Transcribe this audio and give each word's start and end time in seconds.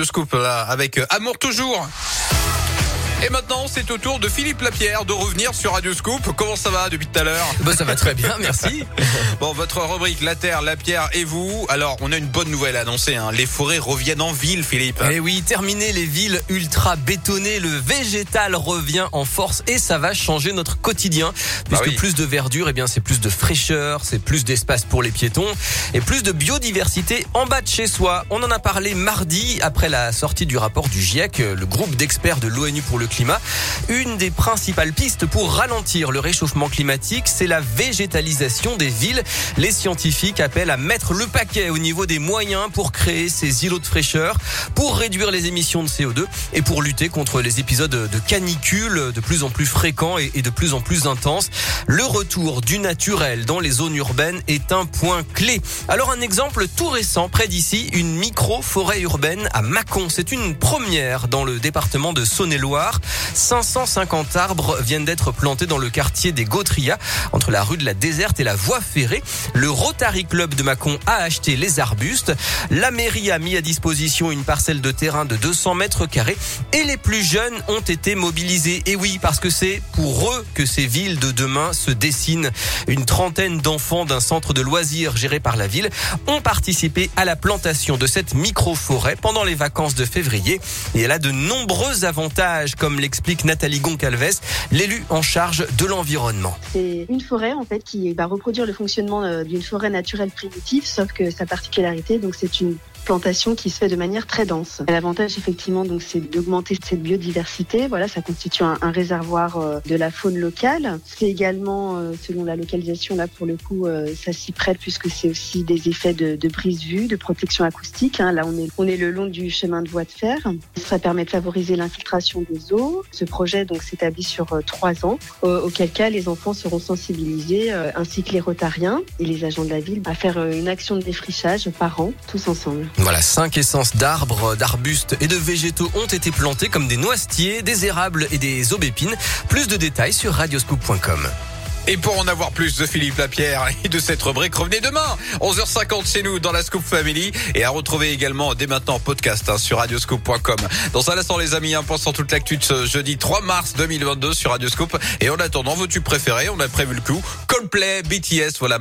Le 0.00 0.04
scoop 0.04 0.32
là 0.32 0.60
avec 0.60 0.96
euh, 0.96 1.06
Amour 1.10 1.36
toujours. 1.38 1.88
Et 3.20 3.30
maintenant, 3.30 3.66
c'est 3.66 3.90
au 3.90 3.98
tour 3.98 4.20
de 4.20 4.28
Philippe 4.28 4.60
Lapierre 4.60 5.04
de 5.04 5.12
revenir 5.12 5.52
sur 5.52 5.72
Radio 5.72 5.92
Scoop. 5.92 6.22
Comment 6.36 6.54
ça 6.54 6.70
va 6.70 6.88
depuis 6.88 7.08
tout 7.08 7.18
à 7.18 7.24
l'heure? 7.24 7.46
Bah, 7.64 7.72
Ça 7.76 7.82
va 7.82 7.96
très 7.96 8.14
bien, 8.14 8.36
merci. 8.38 8.84
bon, 9.40 9.52
votre 9.52 9.80
rubrique 9.80 10.20
La 10.22 10.36
Terre, 10.36 10.62
la 10.62 10.76
Pierre 10.76 11.10
et 11.12 11.24
vous. 11.24 11.66
Alors, 11.68 11.96
on 12.00 12.12
a 12.12 12.16
une 12.16 12.28
bonne 12.28 12.48
nouvelle 12.48 12.76
à 12.76 12.82
annoncer. 12.82 13.16
Hein. 13.16 13.32
Les 13.32 13.46
forêts 13.46 13.78
reviennent 13.78 14.22
en 14.22 14.32
ville, 14.32 14.62
Philippe. 14.62 15.02
Eh 15.10 15.18
oui, 15.18 15.42
terminer 15.42 15.92
les 15.92 16.04
villes 16.04 16.40
ultra 16.48 16.94
bétonnées. 16.94 17.58
Le 17.58 17.70
végétal 17.70 18.54
revient 18.54 19.06
en 19.10 19.24
force 19.24 19.64
et 19.66 19.78
ça 19.78 19.98
va 19.98 20.14
changer 20.14 20.52
notre 20.52 20.80
quotidien. 20.80 21.32
Puisque 21.68 21.86
bah 21.86 21.96
plus 21.96 22.14
de 22.14 22.24
verdure, 22.24 22.68
eh 22.68 22.72
bien, 22.72 22.86
c'est 22.86 23.00
plus 23.00 23.20
de 23.20 23.28
fraîcheur, 23.28 24.02
c'est 24.04 24.22
plus 24.22 24.44
d'espace 24.44 24.84
pour 24.84 25.02
les 25.02 25.10
piétons 25.10 25.48
et 25.92 26.00
plus 26.00 26.22
de 26.22 26.30
biodiversité 26.30 27.26
en 27.34 27.46
bas 27.46 27.62
de 27.62 27.68
chez 27.68 27.88
soi. 27.88 28.24
On 28.30 28.40
en 28.44 28.50
a 28.52 28.60
parlé 28.60 28.94
mardi 28.94 29.58
après 29.60 29.88
la 29.88 30.12
sortie 30.12 30.46
du 30.46 30.56
rapport 30.56 30.88
du 30.88 31.02
GIEC, 31.02 31.38
le 31.38 31.66
groupe 31.66 31.96
d'experts 31.96 32.38
de 32.38 32.46
l'ONU 32.46 32.80
pour 32.82 32.98
le 33.00 33.07
climat. 33.08 33.40
Une 33.88 34.16
des 34.16 34.30
principales 34.30 34.92
pistes 34.92 35.26
pour 35.26 35.52
ralentir 35.52 36.10
le 36.10 36.20
réchauffement 36.20 36.68
climatique, 36.68 37.24
c'est 37.26 37.46
la 37.46 37.60
végétalisation 37.60 38.76
des 38.76 38.88
villes. 38.88 39.22
Les 39.56 39.72
scientifiques 39.72 40.40
appellent 40.40 40.70
à 40.70 40.76
mettre 40.76 41.14
le 41.14 41.26
paquet 41.26 41.70
au 41.70 41.78
niveau 41.78 42.06
des 42.06 42.18
moyens 42.18 42.70
pour 42.72 42.92
créer 42.92 43.28
ces 43.28 43.64
îlots 43.64 43.78
de 43.78 43.86
fraîcheur, 43.86 44.36
pour 44.74 44.96
réduire 44.96 45.30
les 45.30 45.46
émissions 45.46 45.82
de 45.82 45.88
CO2 45.88 46.24
et 46.52 46.62
pour 46.62 46.82
lutter 46.82 47.08
contre 47.08 47.40
les 47.40 47.60
épisodes 47.60 47.90
de 47.90 48.18
canicule 48.26 49.12
de 49.14 49.20
plus 49.20 49.42
en 49.42 49.50
plus 49.50 49.66
fréquents 49.66 50.18
et 50.18 50.42
de 50.42 50.50
plus 50.50 50.74
en 50.74 50.80
plus 50.80 51.06
intenses. 51.06 51.50
Le 51.86 52.04
retour 52.04 52.60
du 52.60 52.78
naturel 52.78 53.44
dans 53.44 53.60
les 53.60 53.70
zones 53.70 53.94
urbaines 53.96 54.40
est 54.46 54.72
un 54.72 54.86
point 54.86 55.22
clé. 55.34 55.60
Alors 55.88 56.10
un 56.10 56.20
exemple 56.20 56.66
tout 56.76 56.88
récent 56.88 57.28
près 57.28 57.48
d'ici, 57.48 57.88
une 57.92 58.14
micro-forêt 58.16 59.00
urbaine 59.00 59.48
à 59.52 59.62
Mâcon. 59.62 60.08
C'est 60.08 60.32
une 60.32 60.54
première 60.54 61.28
dans 61.28 61.44
le 61.44 61.58
département 61.58 62.12
de 62.12 62.24
Saône-et-Loire. 62.24 62.97
550 63.34 64.36
arbres 64.36 64.78
viennent 64.80 65.04
d'être 65.04 65.32
plantés 65.32 65.66
dans 65.66 65.78
le 65.78 65.90
quartier 65.90 66.32
des 66.32 66.44
Gautrias, 66.44 66.98
entre 67.32 67.50
la 67.50 67.62
rue 67.62 67.76
de 67.76 67.84
la 67.84 67.94
Déserte 67.94 68.40
et 68.40 68.44
la 68.44 68.56
voie 68.56 68.80
ferrée. 68.80 69.22
Le 69.54 69.70
Rotary 69.70 70.24
Club 70.24 70.54
de 70.54 70.62
Mâcon 70.62 70.98
a 71.06 71.16
acheté 71.16 71.56
les 71.56 71.80
arbustes. 71.80 72.32
La 72.70 72.90
mairie 72.90 73.30
a 73.30 73.38
mis 73.38 73.56
à 73.56 73.60
disposition 73.60 74.30
une 74.30 74.44
parcelle 74.44 74.80
de 74.80 74.90
terrain 74.90 75.24
de 75.24 75.36
200 75.36 75.74
mètres 75.74 76.06
carrés 76.06 76.36
et 76.72 76.84
les 76.84 76.96
plus 76.96 77.22
jeunes 77.22 77.54
ont 77.68 77.80
été 77.80 78.14
mobilisés. 78.14 78.82
Et 78.86 78.96
oui, 78.96 79.18
parce 79.20 79.40
que 79.40 79.50
c'est 79.50 79.82
pour 79.92 80.30
eux 80.32 80.46
que 80.54 80.66
ces 80.66 80.86
villes 80.86 81.18
de 81.18 81.30
demain 81.30 81.72
se 81.72 81.90
dessinent. 81.90 82.50
Une 82.86 83.04
trentaine 83.04 83.60
d'enfants 83.60 84.04
d'un 84.04 84.20
centre 84.20 84.52
de 84.52 84.60
loisirs 84.60 85.16
géré 85.16 85.40
par 85.40 85.56
la 85.56 85.66
ville 85.66 85.90
ont 86.26 86.40
participé 86.40 87.10
à 87.16 87.24
la 87.24 87.36
plantation 87.36 87.96
de 87.96 88.06
cette 88.06 88.34
micro-forêt 88.34 89.16
pendant 89.16 89.44
les 89.44 89.54
vacances 89.54 89.94
de 89.94 90.04
février. 90.04 90.60
Et 90.94 91.02
elle 91.02 91.12
a 91.12 91.18
de 91.18 91.30
nombreux 91.30 92.04
avantages, 92.04 92.74
l'explique 92.96 93.44
Nathalie 93.44 93.80
Goncalves, 93.80 94.40
l'élu 94.72 95.02
en 95.10 95.22
charge 95.22 95.66
de 95.76 95.86
l'environnement. 95.86 96.56
C'est 96.72 97.06
une 97.08 97.20
forêt 97.20 97.52
en 97.52 97.64
fait 97.64 97.84
qui 97.84 98.12
va 98.14 98.26
reproduire 98.26 98.66
le 98.66 98.72
fonctionnement 98.72 99.22
euh, 99.24 99.44
d'une 99.44 99.62
forêt 99.62 99.90
naturelle 99.90 100.30
primitive, 100.30 100.86
sauf 100.86 101.12
que 101.12 101.30
sa 101.30 101.46
particularité, 101.46 102.18
donc 102.18 102.34
c'est 102.34 102.60
une 102.60 102.76
plantation 103.04 103.54
qui 103.54 103.70
se 103.70 103.78
fait 103.78 103.88
de 103.88 103.96
manière 103.96 104.26
très 104.26 104.46
dense. 104.46 104.82
L'avantage 104.88 105.38
effectivement 105.38 105.84
donc 105.84 106.02
c'est 106.02 106.20
d'augmenter 106.20 106.76
cette 106.82 107.02
biodiversité. 107.02 107.86
Voilà, 107.86 108.08
ça 108.08 108.22
constitue 108.22 108.62
un, 108.62 108.76
réservoir 108.82 109.58
euh, 109.58 109.80
de 109.86 109.96
la 109.96 110.10
faune 110.10 110.38
locale. 110.38 110.98
C'est 111.04 111.26
également 111.26 111.96
euh, 111.96 112.12
selon 112.20 112.44
la 112.44 112.56
localisation 112.56 113.16
là 113.16 113.26
pour 113.26 113.46
le 113.46 113.56
coup 113.56 113.86
ça 114.16 114.32
s'y 114.32 114.52
prête 114.52 114.78
puisque 114.78 115.10
c'est 115.10 115.28
aussi 115.28 115.64
des 115.64 115.88
effets 115.88 116.14
de, 116.14 116.36
de 116.36 116.48
brise-vue, 116.48 117.06
de 117.06 117.16
protection 117.16 117.64
acoustique. 117.64 118.20
Hein. 118.20 118.32
Là 118.32 118.42
on 118.46 118.56
est 118.58 118.68
on 118.78 118.86
est 118.86 118.96
le 118.96 119.10
long 119.10 119.26
du 119.26 119.50
chemin 119.50 119.82
de 119.82 119.88
voie 119.88 120.04
de 120.04 120.10
fer. 120.10 120.38
Ça 120.76 120.98
permet 120.98 121.24
de 121.24 121.30
favoriser 121.30 121.76
l'infiltration 121.76 122.44
des 122.48 122.72
eaux 122.72 123.02
ce 123.12 123.24
projet 123.24 123.64
donc 123.64 123.82
s'établit 123.82 124.22
sur 124.22 124.52
euh, 124.52 124.60
trois 124.64 125.04
ans, 125.04 125.18
auquel 125.42 125.90
cas 125.90 126.10
les 126.10 126.28
enfants 126.28 126.52
seront 126.52 126.78
sensibilisés, 126.78 127.72
euh, 127.72 127.90
ainsi 127.94 128.22
que 128.22 128.32
les 128.32 128.40
rotariens 128.40 129.02
et 129.18 129.24
les 129.24 129.44
agents 129.44 129.64
de 129.64 129.70
la 129.70 129.80
ville, 129.80 130.02
à 130.06 130.14
faire 130.14 130.38
euh, 130.38 130.52
une 130.52 130.68
action 130.68 130.96
de 130.96 131.02
défrichage 131.02 131.68
par 131.70 132.00
an, 132.00 132.12
tous 132.30 132.48
ensemble. 132.48 132.87
Voilà, 132.96 133.22
cinq 133.22 133.56
essences 133.58 133.96
d'arbres, 133.96 134.56
d'arbustes 134.56 135.16
et 135.20 135.28
de 135.28 135.36
végétaux 135.36 135.90
ont 135.94 136.06
été 136.06 136.30
plantés 136.30 136.68
comme 136.68 136.88
des 136.88 136.96
noisetiers, 136.96 137.62
des 137.62 137.86
érables 137.86 138.26
et 138.30 138.38
des 138.38 138.72
aubépines. 138.72 139.14
Plus 139.48 139.68
de 139.68 139.76
détails 139.76 140.12
sur 140.12 140.34
radioscoop.com. 140.34 141.28
Et 141.90 141.96
pour 141.96 142.18
en 142.18 142.28
avoir 142.28 142.50
plus 142.52 142.76
de 142.76 142.84
Philippe 142.84 143.16
Lapierre 143.16 143.66
et 143.84 143.88
de 143.88 143.98
cette 143.98 144.22
rubrique, 144.22 144.54
revenez 144.54 144.80
demain, 144.80 145.16
11h50 145.40 146.06
chez 146.06 146.22
nous 146.22 146.38
dans 146.38 146.52
la 146.52 146.62
Scoop 146.62 146.84
Family 146.84 147.32
et 147.54 147.64
à 147.64 147.70
retrouver 147.70 148.12
également 148.12 148.54
dès 148.54 148.66
maintenant 148.66 148.96
en 148.96 149.00
podcast 149.00 149.48
hein, 149.48 149.56
sur 149.56 149.78
radioscoop.com. 149.78 150.58
Dans 150.92 151.10
un 151.10 151.16
instant 151.16 151.38
les 151.38 151.54
amis, 151.54 151.74
un 151.74 151.82
point 151.82 151.96
sur 151.96 152.12
toute 152.12 152.30
l'actu 152.30 152.58
de 152.58 152.62
ce 152.62 152.84
jeudi 152.84 153.16
3 153.16 153.40
mars 153.40 153.72
2022 153.78 154.34
sur 154.34 154.50
Radioscoop. 154.50 154.98
Et 155.22 155.30
en 155.30 155.36
attendant 155.36 155.74
vos 155.74 155.86
tubes 155.86 156.02
préférés, 156.02 156.50
on 156.50 156.60
a 156.60 156.68
prévu 156.68 156.94
le 156.94 157.00
coup. 157.00 157.22
Coldplay, 157.46 158.02
BTS, 158.02 158.58
voilà. 158.58 158.76